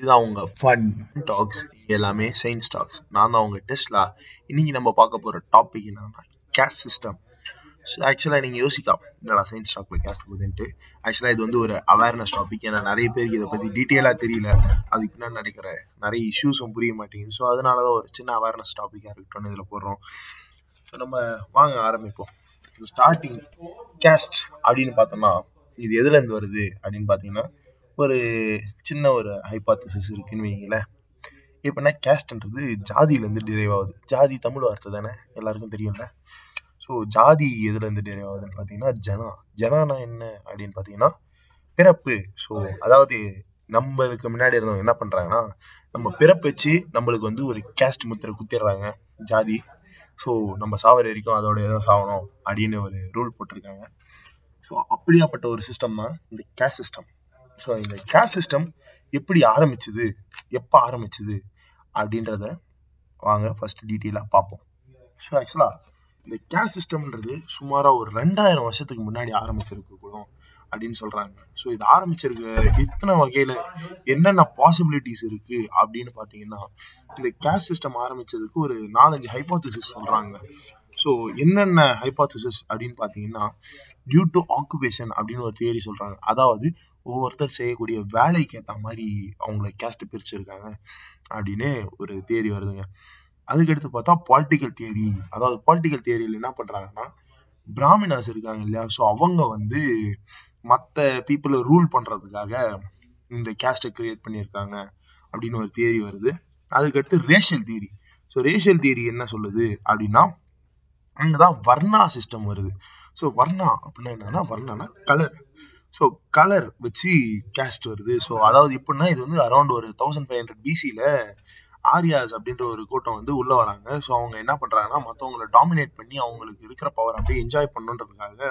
[0.00, 0.84] இதுதான் அவங்க fun
[1.30, 1.62] talks
[1.94, 4.02] எல்லாமே சயின்ஸ் டாக்ஸ் நான் தான் அவங்க டெஸ்ட்லா
[4.50, 6.22] இன்னைக்கு நம்ம பார்க்க போகிற டாபிக் என்னன்னா
[6.54, 7.18] கேஸ்ட் சிஸ்டம்
[7.86, 10.66] ஸோ ஆக்சுவலாக நீங்கள் யோசிக்கலாம் என்னடா சயின்ஸ் டாக்ல கேஸ்ட் போகுதுன்ட்டு.
[11.04, 14.48] ஆக்சுவலாக இது வந்து ஒரு அவேர்னஸ் டாபிக் ஏன்னா நிறைய பேருக்கு இதை பற்றி டீட்டெயிலாக தெரியல.
[14.92, 15.68] அதுக்கு பின்னாடி நடக்கிற
[16.04, 17.36] நிறைய இஷ்யூஸும் புரிய மாட்டேங்குது.
[17.38, 19.98] ஸோ அதனால தான் ஒரு சின்ன அவேர்னஸ் டாப்பிக்காக இருக்கட்டும்னு இதில் போடுறோம்.
[20.88, 21.16] ஸோ நம்ம
[21.58, 22.32] வாங்க ஆரம்பிப்போம்.
[22.92, 23.40] ஸ்டார்டிங்
[24.02, 25.32] கேஸ்ட் அப்படின்னு பார்த்தோம்னா
[25.78, 27.46] இது எதுலேருந்து வருது அப்படின்னு பார்த்தீங்கன்னா
[28.02, 28.18] ஒரு
[28.88, 30.86] சின்ன ஒரு ஹைபாத்தசிஸ் இருக்குன்னு வைங்களேன்
[31.64, 33.92] எப்படின்னா கேஸ்ட்ன்றது ஜாதியிலேருந்து டிரைவ் ஆகுது.
[34.12, 35.12] ஜாதி தமிழ் வார்த்தை தானே?
[35.38, 36.04] எல்லாருக்கும் தெரியும்ல.
[36.84, 39.28] ஸோ ஜாதி எதுலேருந்து டிரைவ் ஆகுதுன்னு பார்த்தீங்கன்னா ஜனா.
[39.62, 41.10] ஜனானா என்ன அப்படின்னு பார்த்தீங்கன்னா
[41.78, 42.16] பிறப்பு.
[42.44, 42.52] ஸோ
[42.86, 43.18] அதாவது
[43.70, 45.42] நம்மளுக்கு முன்னாடி இருந்தவங்க என்ன பண்ணுறாங்கன்னா
[45.94, 48.86] நம்ம பிறப்பு வச்சு நம்மளுக்கு வந்து ஒரு கேஸ்ட் முத்திரை குத்திடுறாங்க
[49.30, 49.58] ஜாதி.
[50.18, 50.30] ஸோ
[50.62, 53.84] நம்ம சாவர வரைக்கும் அதோட தான் சாகணும் அப்படின்னு ஒரு ரூல் போட்டிருக்காங்க.
[54.66, 57.08] ஸோ அப்படியாப்பட்ட ஒரு சிஸ்டம் தான் இந்த கேஸ்ட் சிஸ்டம்
[57.64, 58.66] ஸோ இந்த கேஸ்ட் சிஸ்டம்
[59.12, 60.04] எப்படி ஆரம்பிச்சது
[60.58, 61.36] எப்போ ஆரம்பிச்சது
[62.00, 62.44] அப்படின்றத
[63.22, 64.62] வாங்க ஃபர்ஸ்ட் டீட்டெயிலாக பார்ப்போம்.
[65.24, 65.76] ஸோ ஆக்சுவலாக
[66.26, 70.28] இந்த கேஷ் சிஸ்டம்ன்றது சுமாராக ஒரு ரெண்டாயிரம் வருஷத்துக்கு முன்னாடி ஆரம்பிச்சிருக்கக்கூடும்
[70.72, 71.36] அப்படின்னு சொல்றாங்க.
[71.60, 73.52] ஸோ இது ஆரம்பிச்சிருக்க இத்தனை வகையில
[74.14, 76.60] என்னென்ன பாசிபிலிட்டிஸ் இருக்கு அப்படின்னு பாத்தீங்கன்னா
[77.16, 80.36] இந்த கேஷ் சிஸ்டம் ஆரம்பிச்சதுக்கு ஒரு நாலஞ்சு ஹைப்போத்திசிஸ் சொல்றாங்க.
[81.02, 81.10] ஸோ
[81.44, 83.44] என்னென்ன ஹைபோதிசிஸ் அப்படின்னு பாத்தீங்கன்னா
[84.06, 86.16] டியூ டு ஆக்குபேஷன் அப்படின்னு ஒரு தியரி சொல்றாங்க.
[86.32, 86.66] அதாவது
[87.02, 89.06] ஒவ்வொருத்தர் செய்யக்கூடிய வேலைக்கு ஏற்ற மாதிரி
[89.46, 90.68] அவங்கள கேஸ்ட் பிரிச்சிருக்காங்க
[91.34, 92.84] அப்படின்னு ஒரு தேரி வருதுங்க.
[93.48, 97.06] அதுக்கடுத்து பார்த்தா பாலிட்டிக்கல் தியரி அதாவது பாலிட்டிக்கல் தியரியில் என்ன பண்றாங்கன்னா
[97.68, 98.86] பிராமினாஸ் இருக்காங்க இல்லையா?
[98.96, 99.80] ஸோ அவங்க வந்து
[100.60, 102.82] மற்ற பீப்புளை ரூல் பண்றதுக்காக
[103.30, 104.76] இந்த கேஸ்ட்டை கிரியேட் பண்ணியிருக்காங்க
[105.32, 106.30] அப்படின்னு ஒரு தியரி வருது.
[106.72, 107.90] அதுக்கடுத்து racial theory
[108.34, 110.22] so racial theory என்ன சொல்லுது அப்படின்னா
[111.16, 112.70] அங்கதான் வர்ணா சிஸ்டம் வருது.
[113.20, 115.34] ஸோ வர்ணா அப்படின்னா என்னன்னா வர்ணானா கலர்
[115.94, 117.12] ஸோ கலர் வச்சு
[117.58, 118.14] கேஸ்ட் வருது.
[118.26, 121.06] ஸோ அதாவது எப்படின்னா இது வந்து அரௌண்ட் ஒரு தௌசண்ட் ஃபைவ் ஹண்ட்ரட் பிசியில்
[121.84, 123.88] ஆரியாஸ் அப்படின்ற ஒரு கூட்டம் வந்து உள்ள வராங்க.
[124.06, 128.50] ஸோ அவங்க என்ன பண்றாங்கன்னா மற்றவங்களை டாமினேட் பண்ணி அவங்களுக்கு இருக்கிற பவர் அப்படியே என்ஜாய் பண்ணுன்றதுக்காக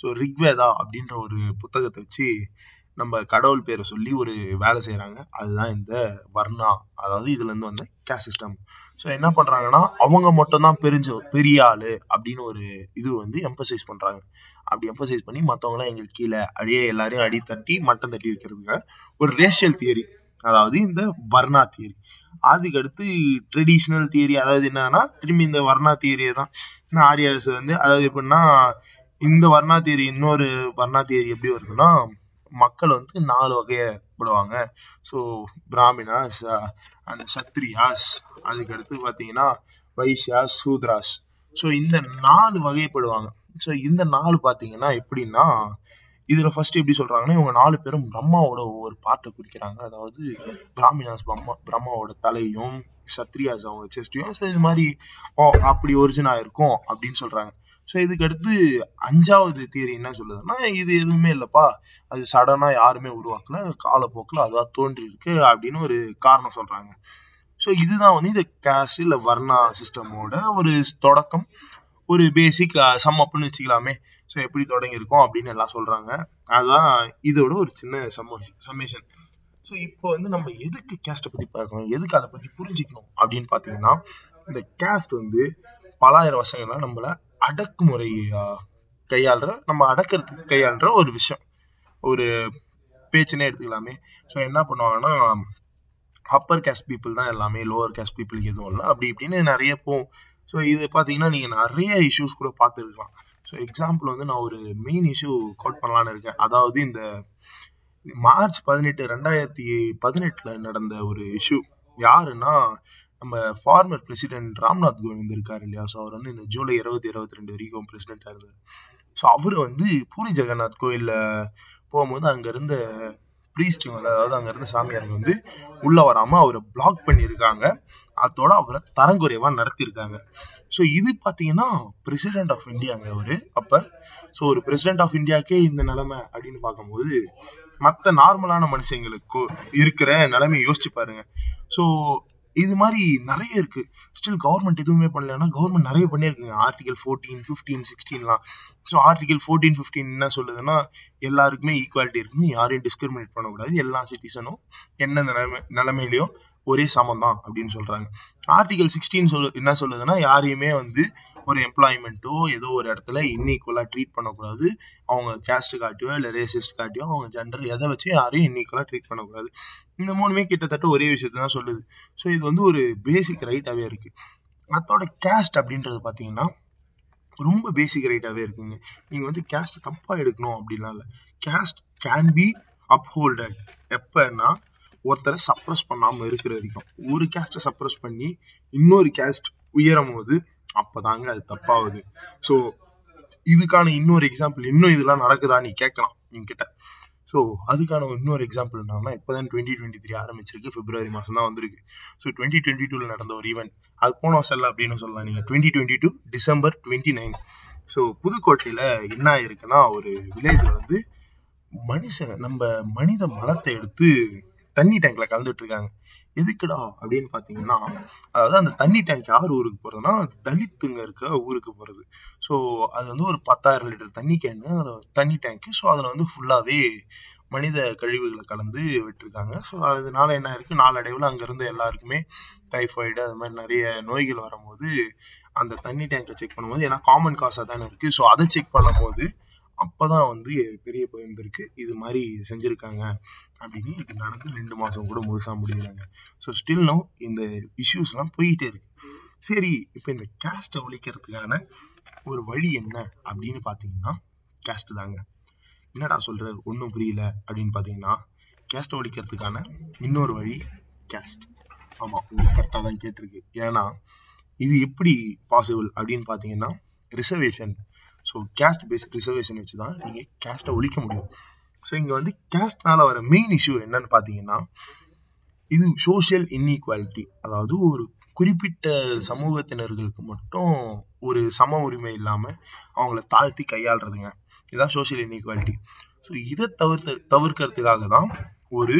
[0.00, 2.26] ஸோ ரிக்வேதா அப்படின்ற ஒரு புத்தகத்தை வச்சு
[2.98, 5.94] நம்ம கடவுள் பேரை சொல்லி ஒரு வேலை செய்யறாங்க அதுதான் இந்த
[6.36, 6.70] வர்ணா
[7.02, 8.54] அதாவது இதுல இருந்து வந்த கேஸ் சிஸ்டம்
[9.00, 12.62] ஸோ என்ன பண்றாங்கன்னா அவங்க மட்டும் தான் பெரிஞ்ச பெரிய ஆளு அப்படின்னு ஒரு
[13.00, 14.20] இது வந்து எம்பசைஸ் பண்றாங்க.
[14.64, 18.80] அப்படி எம்பசைஸ் பண்ணி மற்றவங்களாம் எங்களுக்கு கீழே அடியே எல்லாரையும் அடி தட்டி மட்டம் தட்டி வைக்கிறதுக்காக
[19.20, 20.04] ஒரு ரேஷியல் தியரி
[20.44, 21.02] அதாவது இந்த
[21.34, 21.94] வர்ணா தியரி
[22.44, 23.04] அதுக்கடுத்து
[23.52, 26.50] ட்ரெடிஷ்னல் தியரி அதாவது என்னன்னா திரும்பி இந்த வர்ணா தியரியை தான்.
[26.90, 28.40] இந்த ஆரியாஸ் வந்து அதாவது எப்படின்னா
[29.22, 30.46] இந்த வர்ணா தியரி இன்னொரு
[30.80, 31.88] வர்ணா தியரி எப்படி வருதுன்னா
[32.62, 34.54] மக்கள் வந்து நாலு வகையப்படுவாங்க.
[35.10, 35.18] ஸோ
[35.74, 36.40] பிராமினாஸ்
[37.10, 38.08] அந்த சத்ரியாஸ்
[38.48, 39.48] அதுக்கு அடுத்து பார்த்தீங்கன்னா
[39.98, 41.12] வைசியாஸ் சூத்ராஸ்.
[41.56, 41.96] ஸோ இந்த
[42.28, 43.28] நாலு வகைப்படுவாங்க
[43.64, 45.46] ஸோ இந்த நாலு பார்த்தீங்கன்னா எப்படின்னா
[46.28, 49.78] இதுல ஃபர்ஸ்ட் எப்படி சொல்றாங்கன்னா இவங்க நாலு பேரும் பிரம்மாவோட ஒவ்வொரு பாட்டை குறிக்கிறாங்க.
[49.88, 50.22] அதாவது
[50.78, 52.76] பிராமினாஸ் பிரம்மா பிரம்மாவோட தலையும்
[53.16, 54.86] சத்ரியாஸ் அவங்க செஸ்டையும் ஸோ இது மாதிரி
[55.34, 57.52] ஓ அப்படி ஒரிஜினா இருக்கும் அப்படின்னு சொல்றாங்க.
[57.88, 58.52] ஸோ இதுக்கு அடுத்து
[59.08, 61.66] அஞ்சாவது தியரி என்ன சொல்லுதுன்னா இது எதுவுமே இல்லப்பா.
[62.12, 63.58] அது சடனா யாருமே உருவாக்கல.
[63.86, 66.90] காலப்போக்கில் அதுவா தோன்றி இருக்கு அப்படின்னு ஒரு காரணம் சொல்றாங்க.
[67.60, 70.72] ஸோ இதுதான் வந்து இந்த கேஸ்ட் இல்லை வர்ணா சிஸ்டமோட ஒரு
[71.06, 71.46] தொடக்கம்.
[72.08, 73.94] ஒரு பேசிக் சம் அப்னு வச்சுக்கலாமே.
[74.30, 76.10] ஸோ எப்படி தொடங்கி இருக்கோம் அப்படின்னு எல்லாம் சொல்றாங்க.
[76.56, 76.92] அதுதான்
[77.30, 78.38] இதோட ஒரு சின்ன சம்ம
[78.68, 79.06] சம்மேஷன்
[79.66, 81.88] ஸோ இப்போ வந்து நம்ம எதுக்கு கேஸ்ட்டை பத்தி பார்க்கணும்?
[81.96, 83.92] எதுக்கு அதை பத்தி புரிஞ்சுக்கணும் அப்படின்னு பார்த்தீங்கன்னா
[84.48, 85.42] இந்த கேஸ்ட் வந்து
[86.02, 87.06] பலாயிரம் வருஷங்கள்லாம் நம்மள
[87.48, 88.10] அடக்குமுறை
[89.10, 91.42] கையாளுற நம்ம அடக்கிறதுக்கு கையாளுற ஒரு விஷயம்.
[92.02, 92.26] ஒரு
[93.12, 93.94] பேச்சுனே எடுத்துக்கலாமே.
[94.30, 95.12] ஸோ என்ன பண்ணுவாங்கன்னா
[96.26, 98.84] அப்பர் கேஸ்ட் பீப்புள் தான் எல்லாமே லோவர் கேஸ்ட் பீப்புளுக்கு எதுவும் இல்லை.
[98.90, 100.08] அப்படி இப்படின்னு நிறைய போகும்.
[100.50, 103.12] ஸோ இது பார்த்தீங்கன்னா நீங்கள் நிறைய இஷ்யூஸ் கூட பார்த்துருக்கலாம்.
[103.48, 105.32] ஸோ எக்ஸாம்பிள் வந்து நான் ஒரு மெயின் இஷ்யூ
[105.62, 106.38] கோட் பண்ணலான்னு இருக்கேன்.
[106.46, 107.00] அதாவது இந்த
[108.26, 109.66] மார்ச் பதினெட்டு ரெண்டாயிரத்தி
[110.04, 111.58] பதினெட்டுல நடந்த ஒரு இஷ்யூ
[111.98, 112.54] யாருன்னா
[113.22, 115.84] நம்ம ஃபார்மர் பிரசிடென்ட் ராம்நாத் கோவிந்த் இருக்காரு இல்லையா?
[115.92, 118.58] ஸோ அவர் வந்து இந்த ஜூலை இருபது இருபத்தி ரெண்டு வரைக்கும் பிரசிடென்டாக இருந்தார்.
[119.16, 121.12] ஸோ அவர் வந்து பூரி ஜெகநாத் கோயில்ல
[121.92, 122.74] போகும்போது அங்க இருந்த
[123.56, 125.34] ப்ரீஸ்டுங்க அதாவது அங்கே இருந்த சாமியாருங்க வந்து
[125.86, 127.64] உள்ள வராம அவரை பிளாக் பண்ணியிருக்காங்க.
[128.16, 130.16] அதோட அவரை தரங்குறைவா நடத்தியிருக்காங்க.
[130.76, 131.68] ஸோ இது பாத்தீங்கன்னா
[132.06, 133.34] பிரசிடென்ட் ஆஃப் இந்தியாங்க அவர்.
[133.60, 133.80] அப்ப
[134.36, 137.14] ஸோ ஒரு பிரசிடென்ட் ஆஃப் இந்தியாக்கே இந்த நிலைமை அப்படின்னு பார்க்கும்போது
[137.80, 139.40] மற்ற நார்மலான மனுஷங்களுக்கு
[139.82, 141.22] இருக்கிற நிலைமையை யோசிச்சு பாருங்க.
[141.76, 141.82] ஸோ
[142.64, 143.82] இது மாதிரி நிறைய இருக்கு.
[144.18, 146.56] ஸ்டில் கவர்மெண்ட் எதுவுமே பண்ணலன்னா கவர்மெண்ட் நிறைய பண்ணியிருக்குங்க.
[146.66, 148.42] ஆர்டிகல் ஃபோர்டீன் ஃபிஃப்டீன் சிக்ஸ்டீன்லாம்
[148.90, 150.76] ஸோ ஆர்டிகல் ஃபோர்டீன் ஃபிஃப்டீன் என்ன சொல்லுதுன்னா
[151.22, 153.72] எல்லாருக்குமே ஈக்குவாலிட்டி இருக்குன்னு யாரையும் டிஸ்கிரிமினேட் பண்ணக்கூடாது.
[153.84, 154.58] எல்லா சிட்டிசனும்
[155.06, 156.32] என்ன நிலைமை நிலைமையிலையும்
[156.72, 158.06] ஒரே சமம் தான் அப்படின்னு சொல்றாங்க.
[158.56, 161.02] ஆர்டிகல் சிக்ஸ்டீன் சொல்லு என்ன சொல்லுதுன்னா யாரையுமே வந்து
[161.50, 164.66] ஒரு எம்ப்ளாய்மெண்ட்டோ ஏதோ ஒரு இடத்துல இன்னீக்குவலா ட்ரீட் பண்ணக்கூடாது.
[165.12, 169.48] அவங்க கேஸ்ட் காட்டியோ இல்லை ரேசிஸ்ட் காட்டியோ அவங்க ஜெண்டர் எதை வச்சு யாரையும் இன்னீக்குவலா ட்ரீட் பண்ணக்கூடாது.
[170.02, 171.82] இந்த மூணுமே கிட்டத்தட்ட ஒரே விஷயத்தை தான் சொல்லுது.
[172.20, 174.10] ஸோ இது வந்து ஒரு பேசிக் ரைட்டாகவே இருக்கு.
[174.70, 176.46] அதோட கேஸ்ட் அப்படின்றது பார்த்தீங்கன்னா
[177.38, 178.76] ரொம்ப பேசிக் ரைட்டாகவே இருக்குங்க.
[179.10, 181.06] நீங்கள் வந்து கேஸ்ட் தப்பாக எடுக்கணும் அப்படிலாம் இல்லை.
[181.46, 182.46] கேஸ்ட் கேன் பி
[182.90, 183.56] அப்ஹோல்டட்
[183.96, 184.48] எப்பன்னா
[185.04, 188.28] ஒருத்தரை சப்ரஸ் பண்ணாம இருக்கிற வரைக்கும் ஒரு கேஸ்ட்டை சப்ரஸ் பண்ணி
[188.74, 190.34] இன்னொரு கேஸ்ட் உயரும் போது
[190.80, 192.00] அப்பதாங்க அது தப்பாகுது.
[192.48, 192.54] ஸோ
[193.46, 196.64] இதுக்கான இன்னொரு எக்ஸாம்பிள் இன்னும் இதெல்லாம் நடக்குதா நீ கேட்கலாம் என்கிட்ட.
[197.32, 197.38] ஸோ
[197.72, 200.70] அதுக்கான இன்னொரு எக்ஸாம்பிள் என்னன்னா இப்போதான் டுவெண்ட்டி டுவெண்ட்டி த்ரீ ஆரம்பிச்சிருக்கு.
[200.76, 201.80] பிப்ரவரி மாதம் தான் வந்திருக்கு.
[202.22, 203.72] ஸோ டுவெண்ட்டி டுவெண்ட்டி டூல நடந்த ஒரு ஈவெண்ட்
[204.02, 207.36] அது போன வருஷம் அப்படின்னு சொல்லலாம் நீங்கள் twenty twenty two December twenty nine
[207.94, 208.80] so புதுக்கோட்டையில
[209.14, 210.98] என்ன ஆயிருக்குன்னா ஒரு வில்லேஜ்ல வந்து
[211.72, 214.08] மனுஷன் நம்ம மனித மலத்தை எடுத்து
[214.78, 215.88] தண்ணி டேங்க்ல கலந்துட்டு இருக்காங்க
[216.36, 217.76] எதுக்குடா அப்படின்னு பாத்தீங்கன்னா
[218.34, 220.12] அதாவது அந்த தண்ணி டேங்க் யார் ஊருக்கு போறதுன்னா
[220.46, 222.02] தலித்துங்க இருக்க ஊருக்கு போறது.
[222.46, 222.54] ஸோ
[222.98, 224.74] அது வந்து ஒரு பத்தாயிரம் லிட்டர் தண்ணி கேனு
[225.12, 226.80] தண்ணி டேங்க் ஸோ அதுல வந்து ஃபுல்லாவே
[227.54, 229.54] மனித கழிவுகளை கலந்து விட்டுருக்காங்க.
[229.68, 230.74] ஸோ அதனால என்ன இருக்கு?
[230.82, 232.18] நாளடைவில் அங்கிருந்து எல்லாருக்குமே
[232.74, 234.88] டைஃபாய்டு அது மாதிரி நிறைய நோய்கள் வரும்போது
[235.60, 238.08] அந்த தண்ணி டேங்கை செக் பண்ணும்போது ஏன்னா காமன் காசாக தானே இருக்கு.
[238.18, 239.24] ஸோ அதை செக் பண்ணும்போது
[239.84, 240.52] அப்பதான் வந்து
[240.86, 243.02] தெரிய போயிருந்திருக்கு இது மாதிரி செஞ்சிருக்காங்க.
[243.62, 246.04] அப்படின்னு இது நடந்து ரெண்டு மாசம் கூட முழுசா முடியறாங்க
[246.44, 246.96] ஸோ ஸ்டில் நோ
[247.28, 247.42] இந்த
[247.82, 248.88] இஷ்யூஸ் எல்லாம் போயிட்டே இருக்கு.
[249.48, 251.60] சரி இப்போ இந்த கேஸ்ட்டை ஒழிக்கிறதுக்கான
[252.24, 252.96] ஒரு வழி என்ன?
[253.30, 254.12] அப்படின்னு பார்த்தீங்கன்னா
[254.62, 255.18] கேஸ்ட் தாங்க.
[255.94, 256.48] என்னடா சொல்ற?
[256.70, 257.22] ஒன்றும் புரியல.
[257.46, 258.14] அப்படின்னு பார்த்தீங்கன்னா
[258.70, 259.62] கேஸ்ட்டை ஒழிக்கிறதுக்கான
[259.98, 260.56] இன்னொரு வழி
[261.14, 261.44] கேஸ்ட்
[262.00, 263.40] ஆமாம் உங்களுக்கு கரெக்டாக தான் கேட்டிருக்கு.
[263.66, 263.84] ஏன்னா
[264.64, 265.12] இது எப்படி
[265.50, 266.70] பாசிபிள் அப்படின்னு பார்த்தீங்கன்னா
[267.12, 267.72] reservation
[268.28, 271.28] so caste based reservation வச்சு தான் நீங்கள் கேஸ்ட்டை ஒழிக்க முடியும்.
[271.84, 274.58] ஸோ இங்கே வந்து கேஸ்ட்னால வர மெயின் இஷ்யூ என்னன்னு பார்த்தீங்கன்னா
[275.70, 278.04] இது சோஷியல் இன்இக்வாலிட்டி அதாவது ஒரு
[278.38, 278.88] குறிப்பிட்ட
[279.28, 280.74] சமூகத்தினர்களுக்கு மட்டும்
[281.28, 282.56] ஒரு சம உரிமை இல்லாமல்
[282.98, 284.28] அவங்கள தாழ்த்தி கையாளுறதுங்க.
[284.72, 285.74] இதுதான் சோஷியல் இன்இக்வாலிட்டி
[286.26, 288.28] ஸோ இதை தவிர்த்து தவிர்க்கிறதுக்காக தான்
[288.78, 288.96] ஒரு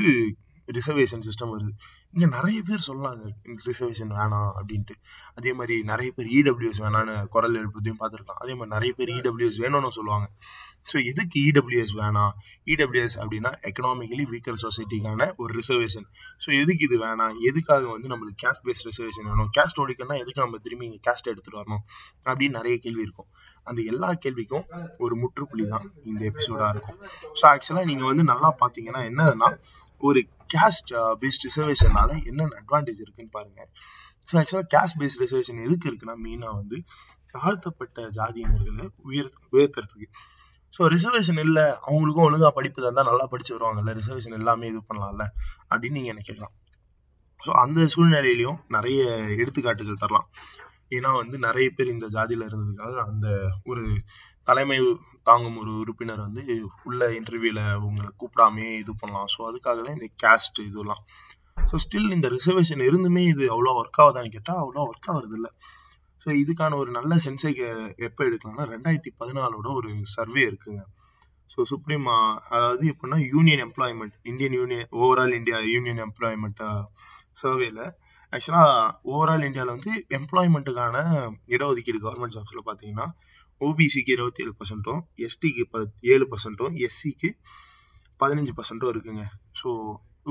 [0.68, 1.72] ரிசர்வேஷன் சிஸ்டம் வருது.
[2.14, 4.94] இங்க நிறைய பேர் சொல்லாங்க இந்த ரிசர்வேஷன் வேணாம் அப்படின்ட்டு.
[5.38, 8.40] அதே மாதிரி நிறைய பேர் இடபிள்யூஎஸ் வேணான்னு குரல் எழுப்புறதையும் பார்த்துருக்கலாம்.
[8.44, 10.26] அதே மாதிரி நிறைய பேர் இடபிள்யூஎஸ் வேணும்னு சொல்லுவாங்க.
[10.90, 12.32] ஸோ எதுக்கு இடபிள்யூஎஸ் வேணாம்?
[12.72, 16.06] இடபிள்யூஎஸ் அப்படின்னா எக்கனாமிக்கலி வீக்கர் சொசைட்டிக்கான ஒரு ரிசர்வேஷன்
[16.44, 17.34] ஸோ எதுக்கு இது வேணாம்?
[17.50, 19.50] எதுக்காக வந்து நம்மளுக்கு கேஸ்ட் பேஸ்ட் ரிசர்வேஷன் வேணும்?
[19.58, 21.84] கேஸ்ட் ஒழிக்கணும்னா எதுக்கு நம்ம திரும்பி இங்கே கேஸ்ட் எடுத்துட்டு வரணும்?
[22.28, 23.28] அப்படின்னு நிறைய கேள்வி இருக்கும்.
[23.70, 24.66] அந்த எல்லா கேள்விக்கும்
[25.04, 26.98] ஒரு முற்றுப்புள்ளி தான் இந்த எபிசோடா இருக்கும்.
[27.40, 29.50] ஸோ ஆக்சுவலா நீங்க வந்து நல்லா பாத்தீங்கன்னா என்னதுன்னா
[30.00, 30.20] ஒரு
[30.54, 30.92] கேஸ்ட்
[31.22, 33.60] பேஸ்ட் ரிசர்வேஷனால என்னென்ன அட்வான்டேஜ் இருக்குன்னு பாருங்க.
[34.28, 36.78] ஸோ ஆக்சுவலாக கேஸ்ட் பேஸ்ட் ரிசர்வேஷன் எதுக்கு இருக்குன்னா மெயினாக வந்து
[37.34, 40.08] தாழ்த்தப்பட்ட ஜாதியினர்களை உயர் உயர்த்துறதுக்கு.
[40.76, 45.24] ஸோ ரிசர்வேஷன் இல்லை அவங்களுக்கும் ஒழுங்கா படிப்பு இருந்தால் நல்லா படிச்சு வருவாங்கல்ல ரிசர்வேஷன் எல்லாமே இது பண்ணலாம்ல
[45.70, 46.54] அப்படின்னு நீங்க நினைக்கலாம்.
[47.40, 49.02] ஸோ அந்த சூழ்நிலையிலையும் நிறைய
[49.42, 50.28] எடுத்துக்காட்டுகள் தரலாம்.
[50.96, 53.26] ஏன்னா வந்து நிறைய பேர் இந்த ஜாதியில இருந்ததுக்காக அந்த
[53.64, 53.82] ஒரு
[54.44, 54.78] தலைமை
[55.28, 56.42] தாங்கும் ஒரு உறுப்பினர் வந்து
[56.88, 59.28] உள்ள இன்டர்வியூல உங்களை கூப்பிடாமே இது பண்ணலாம்.
[59.34, 61.02] ஸோ அதுக்காக தான் இந்த கேஸ்ட் இதெல்லாம்.
[61.70, 65.50] ஸோ ஸ்டில் இந்த ரிசர்வேஷன் இருந்துமே இது அவ்வளோ ஒர்க் ஆகுதான்னு கேட்டால் அவ்வளோ ஒர்க் ஆகுறது இல்லை
[66.22, 67.50] ஸோ இதுக்கான ஒரு நல்ல சென்சை
[68.06, 70.80] எப்போ எடுக்கலாம்னா ரெண்டாயிரத்தி பதினாலோட ஒரு சர்வே இருக்குங்க.
[71.52, 72.06] ஸோ சுப்ரீம்
[72.54, 76.62] அதாவது எப்படின்னா union employment Indian union overall India union employment
[77.42, 77.80] சர்வேல
[78.32, 78.72] ஆக்சுவலாக
[79.12, 80.96] ஓவரால் இந்தியாவில் வந்து எம்ப்ளாய்மெண்ட்டுக்கான
[81.54, 83.06] இடஒதுக்கீடு கவர்மெண்ட் ஜாப்ஸில் பார்த்தீங்கன்னா
[83.60, 85.82] ஓபிசிக்கு இருபத்தி ஏழு பர்சன்ட்டும் எஸ்டிக்கு ப
[86.12, 87.28] ஏழு பர்சன்ட்டும் எஸ்சிக்கு
[88.20, 89.24] பதினஞ்சு பர்சன்ட்டும் இருக்குங்க.
[89.60, 89.68] ஸோ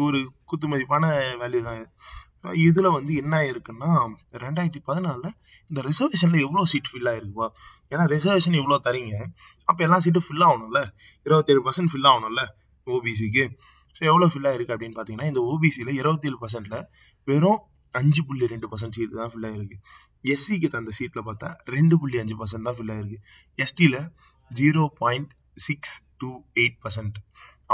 [0.05, 0.19] ஒரு
[0.49, 1.03] குத்துமதிப்பான
[1.41, 1.83] வேல்யூ தான்
[2.67, 3.91] இதில் வந்து என்ன ஆயிருக்குன்னா
[4.43, 5.35] ரெண்டாயிரத்தி பதினாலில்
[5.69, 7.47] இந்த ரிசர்வேஷனில் எவ்வளோ சீட் ஃபில் ஆயிருக்குப்பா?
[7.91, 9.13] ஏன்னா ரிசர்வேஷன் இவ்வளோ தரீங்க.
[9.67, 10.81] அப்போ எல்லா சீட்டும் ஃபில் ஆகணும்ல?
[11.25, 12.43] இருபத்தேழு பர்சன்ட் ஃபில் ஆகணும்ல?
[12.87, 13.43] ஓபிசிக்கு
[13.97, 16.85] ஸோ எவ்வளோ ஃபில் ஆயிருக்கு அப்படின்னு பார்த்தீங்கன்னா இந்த ஓபிசியில இருபத்தேழு பர்சன்ட்டில்
[17.27, 17.59] வெறும்
[17.99, 19.77] அஞ்சு புள்ளி ரெண்டு பர்சன்ட் சீட் தான் ஃபில் ஆயிருக்கு.
[20.33, 23.19] எஸ்சிக்கு தந்த சீட்ல பார்த்தா ரெண்டு புள்ளி அஞ்சு பர்சன்ட் தான் ஃபில் ஆயிருக்கு.
[23.63, 23.99] எஸ்டியில்
[24.51, 25.31] zero point
[25.67, 26.29] six two
[26.61, 27.17] eight percent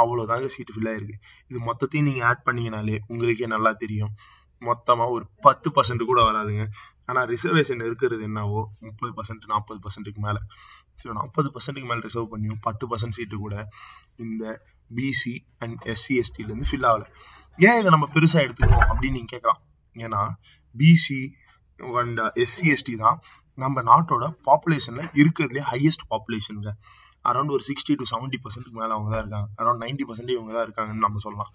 [0.02, 1.18] அவ்வளோதாங்க சீட் ஃபில் ஆயிருக்கு.
[1.50, 4.14] இது மொத்தத்தையும் நீங்க ஆட் பண்ணீங்கனாலே உங்களுக்கே நல்லா தெரியும்.
[4.62, 6.66] மொத்தமா ஒரு பத்து பர்சன்ட் கூட வராதுங்க.
[7.10, 10.38] ஆனா ரிசர்வேஷன் இருக்கிறது என்னவோ முப்பது பர்சன்ட் நாற்பது பர்சன்ட்டுக்கு மேல.
[11.02, 13.56] ஸோ நாற்பது பர்சன்ட்டுக்கு மேலே ரிசர்வ் பண்ணியும் பத்து பர்சன்ட் சீட்டு கூட
[14.26, 14.44] இந்த
[14.98, 17.06] பிசி அண்ட் எஸ்சி எஸ்டிலேருந்து ஃபில் ஆகல.
[17.60, 19.62] ஏன் இதை நம்ம பெருசா எடுத்துக்கணும் அப்படின்னு நீங்க கேட்கலாம்.
[19.96, 20.22] ஏன்னா
[20.76, 21.22] பிசி
[22.02, 23.18] அண்ட் எஸ்சி எஸ்டி தான்
[23.58, 26.72] நம்ம நாட்டோட பாப்புலேஷன்ல இருக்கிறதுலே ஹையஸ்ட் பாப்புலேஷனுங்க
[27.26, 29.48] அரௌண்ட் ஒரு சிக்ஸ்டி டு செவன்டி பர்சன்ட்டுக்கு மேல அவங்க தான் இருக்காங்க.
[29.62, 31.52] அரௌண்ட் நைன்டி பர்சன்ட் இவங்க தான் இருக்காங்கன்னு நம்ம சொல்லலாம்.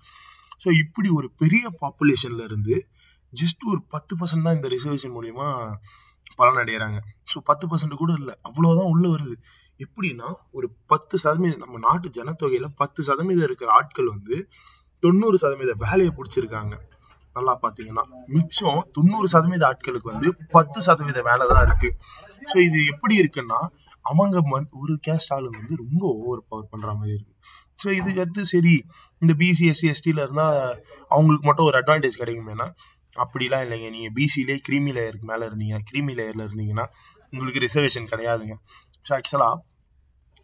[0.63, 2.77] ஸோ இப்படி ஒரு பெரிய பாப்புலேஷன்ல இருந்து
[3.33, 5.49] ஜஸ்ட் ஒரு பத்து பர்சன்ட் தான் இந்த ரிசர்வேஷன் மூலியமா
[6.41, 6.99] பலன் அடைகிறாங்க
[7.33, 9.35] ஸோ பத்து பர்சன்ட் கூட இல்லை அவ்வளவுதான் உள்ள வருது.
[9.81, 10.29] எப்படின்னா
[10.59, 14.37] ஒரு பத்து சதவீதம் நம்ம நாட்டு ஜனத்தொகையில பத்து சதவீதம் இருக்கிற ஆட்கள் வந்து
[15.03, 16.75] தொண்ணூறு சதவீத வேலையை பிடிச்சிருக்காங்க.
[17.37, 18.05] நல்லா பாத்தீங்கன்னா
[18.35, 21.91] மிச்சம் தொண்ணூறு சதவீத ஆட்களுக்கு வந்து பத்து சதவீத வேலை தான் இருக்கு.
[22.51, 23.61] ஸோ இது எப்படி இருக்குன்னா
[24.05, 24.43] அவங்க
[24.83, 27.35] ஒரு கேஸ்ட் ஆளுங்க வந்து ரொம்ப ஓவர் பவர் பண்ற மாதிரி இருக்கு.
[27.83, 28.75] ஸோ இதுக்கு அடுத்து சரி
[29.23, 30.47] இந்த பிசி எஸ்சி எஸ்டில இருந்தா
[31.11, 32.67] அவங்களுக்கு மட்டும் ஒரு அட்வான்டேஜ் கிடைக்குமேனா
[33.17, 33.89] அப்படிலாம் இல்லைங்க.
[33.95, 36.87] நீங்க பிசிலே கிரீமி லேயருக்கு மேல இருந்தீங்க கிரீமி லேயர்ல இருந்தீங்கன்னா
[37.33, 38.55] உங்களுக்கு ரிசர்வேஷன் கிடையாதுங்க.
[39.07, 39.51] ஸோ ஆக்சுவலா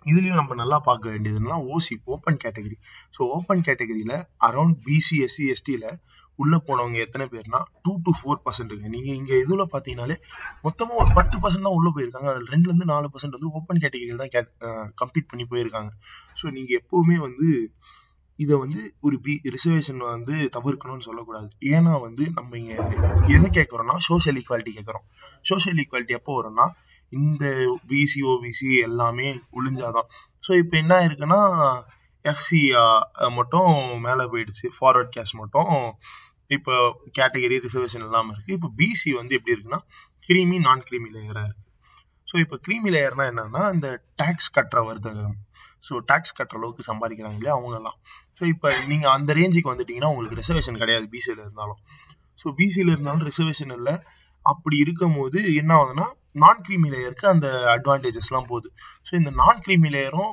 [0.07, 2.77] இதுலயும் நம்ம நல்லா பார்க்க வேண்டியதுன்னா OC open category
[3.17, 4.15] so open கேட்டகரியில
[4.49, 5.85] அரௌண்ட் பிசி எஸ்சி எஸ்டில
[6.43, 10.17] உள்ள போனவங்க எத்தனை பேர்னா டூ டு ஃபோர் பர்சன்ட்டுங்க நீங்க இங்க இதுல பாத்தீங்கன்னாலே
[10.67, 12.29] மொத்தமா ஒரு பத்து பர்சன்ட் தான் உள்ள போயிருக்காங்க.
[12.33, 14.33] அதுல ரெண்டுல இருந்து நாலு பர்சன்ட் வந்து ஓப்பன் கேட்டகரியில் தான்
[15.03, 15.93] கம்ப்ளீட் பண்ணி போயிருக்காங்க.
[16.41, 17.49] ஸோ நீங்க எப்பவுமே வந்து
[18.39, 21.49] இதை வந்து ஒரு பி ரிசர்வேஷன் வந்து தவிர்க்கணும்னு சொல்லக்கூடாது.
[21.75, 22.75] ஏன்னா வந்து நம்ம இங்க
[23.35, 25.05] எதை கேட்கறோம்னா சோஷியல் ஈக்குவாலிட்டி கேட்கறோம்
[25.51, 26.67] சோஷியல் ஈக்குவாலிட்டி எப்போ வரும்னா
[27.13, 27.45] இந்த
[27.91, 30.09] பிசி ஓபிசி எல்லாமே ஒழிஞ்சாதான்
[30.47, 31.41] ஸோ இப்போ என்ன இருக்குன்னா
[32.25, 32.61] எஃப்சி
[33.39, 33.73] மட்டும்
[34.05, 34.67] மேலே போயிடுச்சு.
[34.77, 35.73] ஃபார்வர்ட் கேஷ் மட்டும்
[36.51, 36.75] இப்போ
[37.19, 38.55] கேட்டகரி ரிசர்வேஷன் இல்லாமல் இருக்கு.
[38.59, 39.81] இப்போ பிசி வந்து எப்படி இருக்குன்னா
[40.27, 41.63] கிரீமி நான் கிரீமி லேயராக இருக்கு.
[42.31, 43.89] ஸோ இப்போ கிரீமி லேயர்னா என்னன்னா இந்த
[44.21, 45.37] டேக்ஸ் கட்டுற வர்த்தகம்.
[45.87, 47.97] ஸோ டேக்ஸ் கட்டுற அளவுக்கு சம்பாதிக்கிறாங்க இல்லையா அவங்கெல்லாம்.
[48.39, 51.81] ஸோ இப்போ நீங்கள் அந்த ரேஞ்சுக்கு வந்துட்டீங்கன்னா உங்களுக்கு ரிசர்வேஷன் கிடையாது பிசியில் இருந்தாலும்.
[52.43, 53.95] ஸோ பிசியில் இருந்தாலும் ரிசர்வேஷன் இல்லை.
[54.47, 56.07] அப்படி இருக்கும் போது என்ன ஆகுதுன்னா
[56.43, 58.69] நான் கிரீமி லேயருக்கு அந்த அட்வான்டேஜஸ்லாம் போகுது.
[59.07, 60.33] ஸோ இந்த நான் கிரீமி லேயரும்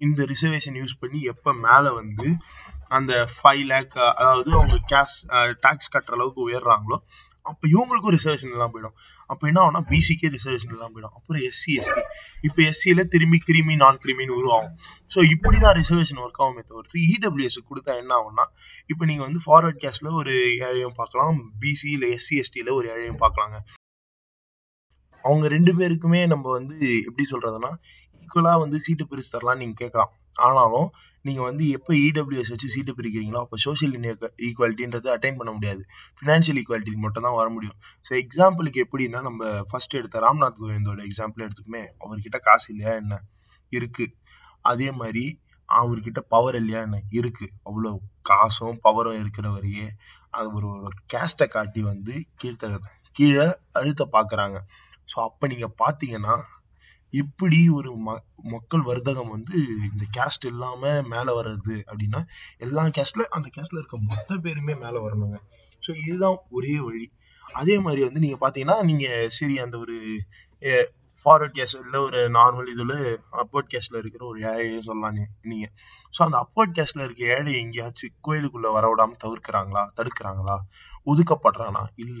[0.00, 2.28] இந்த ரிசர்வேஷன் யூஸ் பண்ணி எப்போ மேலே வந்து
[2.98, 5.18] அந்த ஃபைவ் லேக் அதாவது அவங்க கேஷ்
[5.64, 6.98] டேக்ஸ் கட்டுற அளவுக்கு உயர்றாங்களோ
[7.46, 8.96] அப்போ இவங்களுக்கும் ரிசர்வேஷன் எல்லாம் போயிடும்.
[9.32, 11.14] அப்போ என்ன ஆகும்னா பிசிக்கே ரிசர்வேஷன் எல்லாம் போயிடும்.
[11.18, 12.02] அப்புறம் எஸ்சி எஸ்டி
[12.46, 14.74] இப்போ எஸ்சியில திரும்பி கிருமி நான் கிருமின்னு உருவாகும்
[15.14, 18.44] ஸோ இப்படி தான் ரிசர்வேஷன் ஒர்க் ஆகுமே தவிர்த்து இடபிள்யூஎஸ் கொடுத்தா என்ன ஆகும்னா
[18.92, 20.34] இப்போ நீங்க வந்து ஃபார்வர்ட் கேஸ்ட்ல ஒரு
[20.68, 23.58] ஏழையும் பார்க்கலாம் பிசி இல்லை எஸ்சி எஸ்டியில ஒரு ஏழையும் பார்க்கலாங்க.
[25.24, 26.76] அவங்க ரெண்டு பேருக்குமே நம்ம வந்து
[27.08, 27.72] எப்படி சொல்றதுன்னா
[28.22, 30.12] ஈக்குவலா வந்து சீட்டு பிரிச்சு தரலாம் நீங்க கேட்கலாம்.
[30.40, 30.88] ஆனாலும்
[31.24, 33.94] நீங்கள் வந்து எப்போ இடபிள்யூஎஸ் வச்சு சீட்டு பிரிக்கிறீங்களோ அப்போ சோஷியல்
[34.46, 35.82] ஈக்குவாலிட்டின்றது அட்டைன் பண்ண முடியாது.
[36.18, 37.76] ஃபினான்ஷியல் ஈக்குவாலிட்டிக்கு மட்டும் தான் வர முடியும்.
[38.06, 43.16] ஸோ எக்ஸாம்பிளுக்கு எப்படின்னா நம்ம ஃபர்ஸ்ட் எடுத்த ராம்நாத் கோவிந்தோட எக்ஸாம்பிள் எடுத்துக்குமே அவர்கிட்ட காசு இல்லையா என்ன?
[43.72, 44.06] இருக்கு.
[44.64, 45.24] அதே மாதிரி
[45.68, 47.00] அவர்கிட்ட பவர் இல்லையா என்ன?
[47.18, 47.46] இருக்கு.
[47.68, 47.92] அவ்வளோ
[48.30, 49.86] காசும் பவரும் இருக்கிறவரையே
[50.30, 52.80] அது ஒரு ஒரு கேஸ்டை காட்டி வந்து கீழ்த்தர
[53.16, 54.56] கீழே அழுத்த பார்க்குறாங்க
[55.08, 56.34] ஸோ அப்போ நீங்கள் பார்த்தீங்கன்னா
[57.12, 58.10] எப்படி ஒரு ம
[58.52, 59.56] மக்கள் வர்த்தகம் வந்து
[59.88, 62.20] இந்த கேஸ்ட் இல்லாம மேல வர்றது அப்படின்னா
[62.58, 65.38] எல்லா கேஸ்ட்ல அந்த கேஸ்ட்ல இருக்க மொத்த பேருமே மேல வரணுங்க.
[65.82, 67.06] ஸோ இதுதான் ஒரே வழி.
[67.54, 69.06] அதே மாதிரி வந்து நீங்க பாத்தீங்கன்னா நீங்க
[69.38, 69.96] சரி அந்த ஒரு
[71.26, 72.94] ஃபார்வர்ட் கேஸ் இல்லை ஒரு நார்மல் இதில்
[73.40, 75.18] அப்போர்ட் கேஸ்ட்ல இருக்கிற ஒரு ஏழையை சொல்லலாம்
[75.50, 75.66] நீங்க.
[76.14, 80.56] ஸோ அந்த அப்போர்ட் கேஸ்ட்ல இருக்க ஏழை எங்கேயாச்சும் கோயிலுக்குள்ள வர விடாம தவிர்க்கிறாங்களா தடுக்கிறாங்களா
[81.06, 81.82] ஒதுக்கப்படுறானா?
[81.96, 82.20] இல்ல.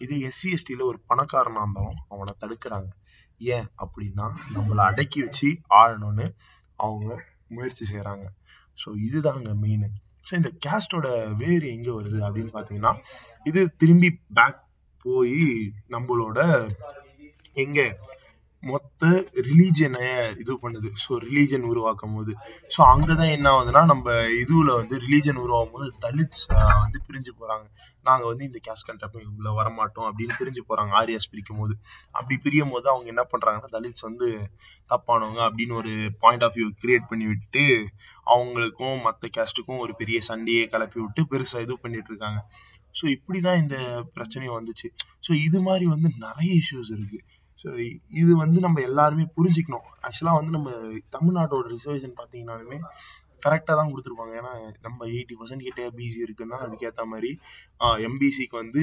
[0.00, 2.88] இது எஸ்சி எஸ்டியில ஒரு பணக்காரனா இருந்தாலும் அவனை தடுக்கிறாங்க.
[3.40, 6.26] ஏன் அப்படின்னா நம்மளை அடக்கி வச்சு ஆளணும்னு
[6.76, 7.08] அவங்க
[7.48, 8.26] முயற்சி செய்யறாங்க
[8.78, 9.86] ஸோ இதுதாங்க மெயின்
[10.26, 12.92] ஸோ இந்த கேஸ்டோட வேர் எங்க வருது அப்படின்னு பாத்தீங்கன்னா
[13.44, 14.60] இது திரும்பி பேக்
[15.04, 15.40] போய்
[15.88, 16.38] நம்மளோட
[17.54, 17.80] எங்க
[18.62, 19.08] மொத்த
[19.48, 20.06] ரிலீஜியனை
[20.42, 20.88] இது பண்ணுது.
[21.02, 22.32] ஸோ ரிலீஜன் உருவாக்கும் போது
[22.74, 26.44] ஸோ அங்கதான் என்ன ஆகுதுன்னா நம்ம இதுல வந்து ரிலீஜியன் உருவாகும் போது தலித்ஸ்
[26.82, 27.66] வந்து பிரிஞ்சு போறாங்க.
[28.08, 31.74] நாங்க வந்து இந்த கேஸ்ட் கண்டப்ட் உள்ள வரமாட்டோம் அப்படின்னு பிரிஞ்சு போறாங்க ஆரியாஸ் பிரிக்கும் போது
[32.10, 34.28] அப்படி பிரியும் போது அவங்க என்ன பண்றாங்கன்னா தலித்ஸ் வந்து
[34.90, 37.64] தப்பானவங்க அப்படின்னு ஒரு பாயிண்ட் ஆஃப் வியூ கிரியேட் பண்ணி விட்டு
[38.26, 42.40] அவங்களுக்கும் மற்ற கேஸ்டுக்கும் ஒரு பெரிய சண்டையை கிளப்பி விட்டு பெருசா இது பண்ணிட்டு இருக்காங்க.
[43.00, 43.76] ஸோ இப்படிதான் இந்த
[44.14, 44.88] பிரச்சனையும் வந்துச்சு.
[45.26, 47.18] ஸோ இது மாதிரி வந்து நிறைய இஷ்யூஸ் இருக்கு.
[47.62, 47.68] ஸோ
[48.20, 49.86] இது வந்து நம்ம எல்லாருமே புரிஞ்சுக்கணும்.
[50.06, 50.70] ஆக்சுவலாக வந்து நம்ம
[51.16, 52.78] தமிழ்நாட்டோட ரிசர்வேஷன் பார்த்தீங்கன்னாலுமே
[53.44, 54.32] கரெக்டாக தான் கொடுத்துருப்பாங்க.
[54.40, 54.52] ஏன்னா
[54.84, 57.30] நம்ம எயிட்டி பர்சன்ட் கிட்டே பிசி இருக்குன்னா அதுக்கேற்ற மாதிரி
[58.06, 58.82] எம்பிசிக்கு வந்து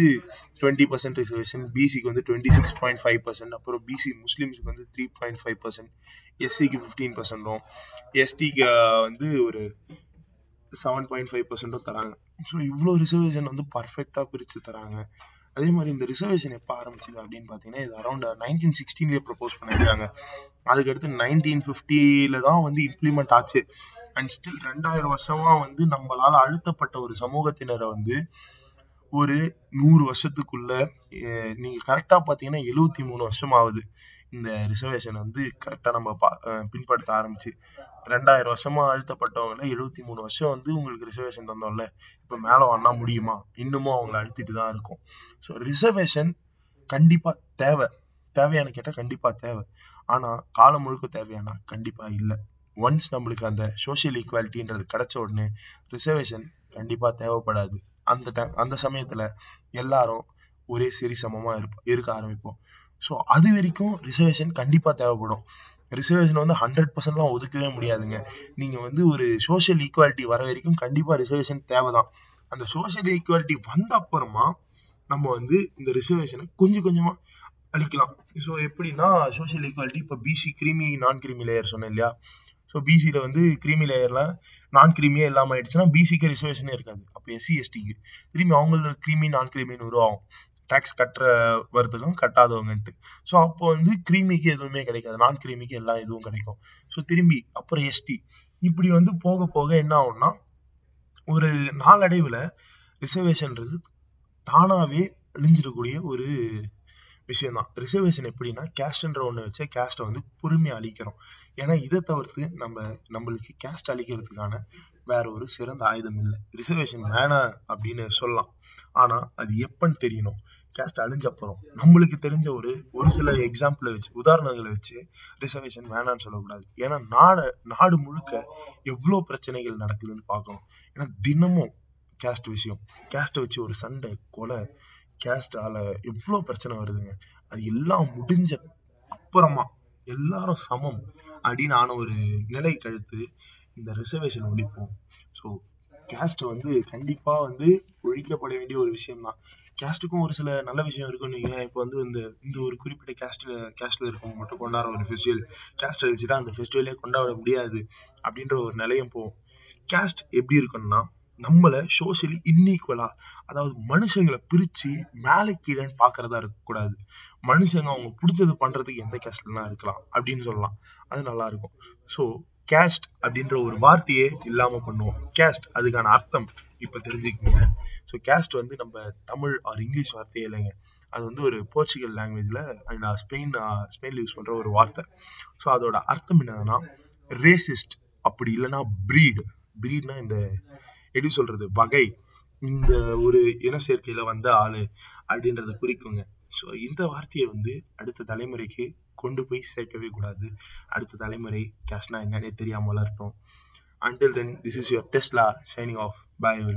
[0.62, 5.05] டுவெண்ட்டி பர்சன்ட் ரிசர்வேஷன் பிசிக்கு வந்து twenty six point five percent அப்புறம் பிசி முஸ்லீம்ஸுக்கு வந்து த்ரீ
[5.20, 5.91] பாயிண்ட் ஃபைவ் பர்சன்ட்
[6.48, 7.62] எஸ்சிக்கு ஃபிஃப்டீன் பர்சன்ட்டும்
[8.24, 8.67] எஸ்டிக்கு
[9.08, 9.63] வந்து ஒரு
[10.74, 12.13] செவன் பாயிண்ட் ஃபைவ் பர்சன்ட்டும் தராங்க.
[12.50, 14.98] ஸோ இவ்வளோ ரிசர்வேஷன் வந்து பர்ஃபெக்டாக பிரித்து தராங்க.
[15.57, 20.05] அதே மாதிரி இந்த ரிசர்வேஷன் எப்போ ஆரம்பிச்சது அப்படின்னு பார்த்தீங்கன்னா இது அரௌண்ட் நைன்டீன் சிக்ஸ்டீன்லேயே ப்ரப்போஸ் பண்ணியிருக்காங்க.
[20.71, 23.62] அதுக்கடுத்து நைன்டீன் ஃபிஃப்டியில தான் வந்து இம்ப்ளிமெண்ட் ஆச்சு.
[24.17, 28.17] அண்ட் ஸ்டில் ரெண்டாயிரம் வருஷமா வந்து நம்மளால அழுத்தப்பட்ட ஒரு சமூகத்தினரை வந்து
[29.13, 29.38] ஒரு
[29.81, 30.71] நூறு வருஷத்துக்குள்ள
[31.62, 33.81] நீங்க கரெக்டா பாத்தீங்கன்னா எழுவத்தி மூணு வருஷம் ஆகுது
[34.36, 36.12] இந்த ரிசர்வேஷன் வந்து கரெக்டாக நம்ம
[36.74, 37.51] பின்படுத்த ஆரம்பிச்சு.
[38.13, 41.86] ரெண்டாயிரம் வருஷமா அழுத்தப்பட்டவங்கள எழுபத்தி மூணு வருஷம் வந்து உங்களுக்கு ரிசர்வேஷன் தந்தோம்ல.
[42.24, 43.36] இப்போ மேலே வரனா முடியுமா?
[43.63, 45.00] இன்னமும் அவங்க அழுத்திட்டு தான் இருக்கும்.
[45.46, 46.32] ஸோ ரிசர்வேஷன்
[46.89, 47.32] கண்டிப்பா
[47.63, 47.88] தேவை.
[48.36, 49.63] தேவையானு கேட்டால் கண்டிப்பாக தேவை.
[50.10, 52.38] ஆனால் காலம் முழுக்க தேவையானா கண்டிப்பாக இல்லை.
[52.77, 55.46] ஒன்ஸ் நம்மளுக்கு அந்த சோஷியல் ஈக்குவாலிட்டின்றது கிடைச்ச உடனே
[55.94, 56.46] ரிசர்வேஷன்
[56.77, 57.77] கண்டிப்பாக தேவைப்படாது.
[58.13, 59.24] அந்த டைம் அந்த சமயத்துல
[59.82, 60.25] எல்லாரும்
[60.70, 62.58] ஒரே சரி சமமா இருப்ப இருக்க ஆரம்பிப்போம்.
[63.07, 65.43] ஸோ அது வரைக்கும் ரிசர்வேஷன் கண்டிப்பாக தேவைப்படும்.
[65.91, 68.17] ரிசர்வேஷன் வந்து ஹண்ட்ரட் பர்சன்ட்லாம் ஒதுக்கவே முடியாதுங்க.
[68.55, 72.07] நீங்க வந்து ஒரு சோஷியல் ஈக்குவாலிட்டி வர வரைக்கும் கண்டிப்பா ரிசர்வேஷன் தேவைதான்.
[72.51, 74.45] அந்த சோஷியல் ஈக்குவாலிட்டி வந்த அப்புறமா
[75.09, 77.13] நம்ம வந்து இந்த ரிசர்வேஷனை கொஞ்சம் கொஞ்சமா
[77.71, 78.13] அளிக்கலாம்
[78.45, 79.07] ஸோ எப்படின்னா
[79.38, 82.09] சோஷியல் ஈக்குவாலிட்டி இப்போ பிசி கிரீமி நான் கிரீமி லேயர் சொன்னேன் இல்லையா?
[82.75, 84.21] ஸோ பிசியில் வந்து கிரீமி லேயர்ல
[84.74, 87.01] நான் கிரீமியே இல்லாமல் ஆயிடுச்சுன்னா பிசிக்கு ரிசர்வேஷனே இருக்காது.
[87.13, 87.93] அப்போ எஸ்சி எஸ்டிக்கு
[88.31, 90.21] திரும்பி அவங்களுக்கு கிரீமி நான் கிரீமின்னு உருவாகும்.
[90.69, 91.25] டேக்ஸ் கட்டுற
[91.74, 92.91] வரதுக்கும் கட்டாதவங்கன்ட்டு.
[93.27, 95.17] ஸோ அப்போ வந்து கிரீமிக்கு எதுவுமே கிடைக்காது.
[95.17, 96.57] நான் கிரீமிக்கு எல்லாம் எதுவும் கிடைக்கும்.
[96.91, 98.17] ஸோ திரும்பி அப்புறம் எஸ்டி
[98.62, 100.31] இப்படி வந்து போக போக என்ன ஆகும்னா
[101.27, 102.41] ஒரு நாளடைவில்
[103.01, 103.75] ரிசர்வேஷன்ன்றது
[104.48, 105.03] தானாவே
[105.34, 106.27] அழிஞ்சிடக்கூடிய ஒரு
[107.29, 111.17] விஷயம் தான் ரிசர்வேஷன் எப்படின்னா கேஸ்ட்ன்ற ஒன்று வச்சு கேஸ்ட்டை வந்து பொறுமையாக அழிக்கிறோம்
[111.57, 114.60] ஏன்னா இதை தவிர்த்து நம்ம நம்மளுக்கு கேஸ்ட் அழிக்கிறதுக்கான
[115.05, 116.38] வேற ஒரு சிறந்த ஆயுதம் இல்லை.
[116.51, 118.51] ரிசர்வேஷன் வேணாம் அப்படின்னு சொல்லலாம்.
[118.93, 120.39] ஆனா அது எப்பன்னு தெரியணும்.
[120.79, 125.08] கேஸ்ட் அழிஞ்ச அப்புறம் நம்மளுக்கு தெரிஞ்ச ஒரு ஒரு சில எக்ஸாம்பிளை வச்சு உதாரணங்களை வச்சு
[125.46, 126.65] ரிசர்வேஷன் வேணாம்னு சொல்லக்கூடாது.
[126.75, 128.32] ஏன்னா நாடு நாடு முழுக்க
[128.84, 130.63] எவ்வளோ பிரச்சனைகள் நடக்குதுன்னு பார்க்கணும்.
[130.96, 131.74] ஏன்னா தினமும்
[132.24, 132.79] கேஸ்ட் விஷயம்
[133.10, 134.60] கேஸ்ட்டை வச்சு ஒரு சண்டை கொலை
[135.25, 137.13] கேஸ்டால எவ்வளோ பிரச்சனை வருதுங்க.
[137.48, 138.53] அது எல்லாம் முடிஞ்ச
[139.08, 139.63] அப்புறமா
[140.08, 141.01] எல்லாரும் சமம்.
[141.44, 142.15] அப்படின்னு ஆன ஒரு
[142.48, 143.20] நிலை கழுத்து
[143.74, 144.91] இந்த ரிசர்வேஷன் ஒழிப்போம்.
[145.39, 145.48] ஸோ
[146.13, 147.67] கேஸ்ட் வந்து கண்டிப்பா வந்து
[148.03, 149.38] ஒழிக்கப்பட வேண்டிய ஒரு விஷயம் தான்
[149.81, 151.65] கேஸ்ட்டுக்கும் ஒரு சில நல்ல விஷயம் இருக்குன்னு வைங்களேன்.
[151.67, 155.41] இப்போ வந்து இந்த இந்த ஒரு குறிப்பிட்ட கேஸ்ட்ல கேஸ்ட்ல இருக்கவங்க மட்டும் கொண்டாடுற ஒரு ஃபெஸ்டிவல்
[155.81, 157.79] கேஸ்ட் அழிச்சுட்டா அந்த ஃபெஸ்டிவலே கொண்டாட முடியாது
[158.24, 159.35] அப்படின்ற ஒரு நிலையம் போகும்.
[159.89, 161.01] கேஸ்ட் எப்படி இருக்குன்னா
[161.41, 163.07] நம்மளை சோசியலி இன்னீக்குவலா
[163.45, 164.91] அதாவது மனுஷங்களை பிரிச்சு
[165.25, 166.95] மேலே கீழேன்னு பாக்குறதா இருக்கக்கூடாது.
[167.47, 170.75] மனுஷங்க அவங்க பிடிச்சது பண்றதுக்கு எந்த கேஸ்ட்லாம் இருக்கலாம் அப்படின்னு சொல்லலாம்.
[171.09, 171.75] அது நல்லா இருக்கும்.
[172.15, 172.24] ஸோ
[172.69, 175.17] கேஸ்ட் அப்படின்ற ஒரு வார்த்தையே இல்லாம பண்ணுவோம்.
[175.39, 176.48] கேஸ்ட் அதுக்கான அர்த்தம்
[176.86, 177.62] இப்ப தெரிஞ்சுக்கோங்க
[178.10, 180.72] ஸோ கேஸ்ட் வந்து நம்ம தமிழ் ஆர் இங்கிலீஷ் வார்த்தையே இல்லைங்க.
[181.13, 183.53] அது வந்து ஒரு போர்ச்சுகல் லாங்குவேஜ்ல அண்ட் ஸ்பெயின்
[183.95, 185.03] ஸ்பெயின்ல யூஸ் பண்ற ஒரு வார்த்தை.
[185.62, 186.77] ஸோ அதோட அர்த்தம் என்னதுன்னா
[187.31, 187.95] ரேசிஸ்ட்
[188.25, 189.43] அப்படி இல்லைன்னா பிரீடு
[189.84, 190.38] பிரீட்னா இந்த
[191.15, 192.05] எப்படி சொல்றது வகை.
[192.62, 192.91] இந்த
[193.25, 194.81] ஒரு இன சேர்க்கையில வந்த ஆளு
[195.29, 196.22] அப்படின்றத குறிக்குங்க.
[196.57, 200.48] ஸோ இந்த வார்த்தையை வந்து அடுத்த தலைமுறைக்கு கொண்டு போய் சேர்க்கவே கூடாது
[200.88, 203.34] அடுத்த தலைமுறை கேஷ்னா என்னன்னே தெரியாமல் வளரட்டும்
[204.01, 206.75] until then this is your Tesla shining off boy every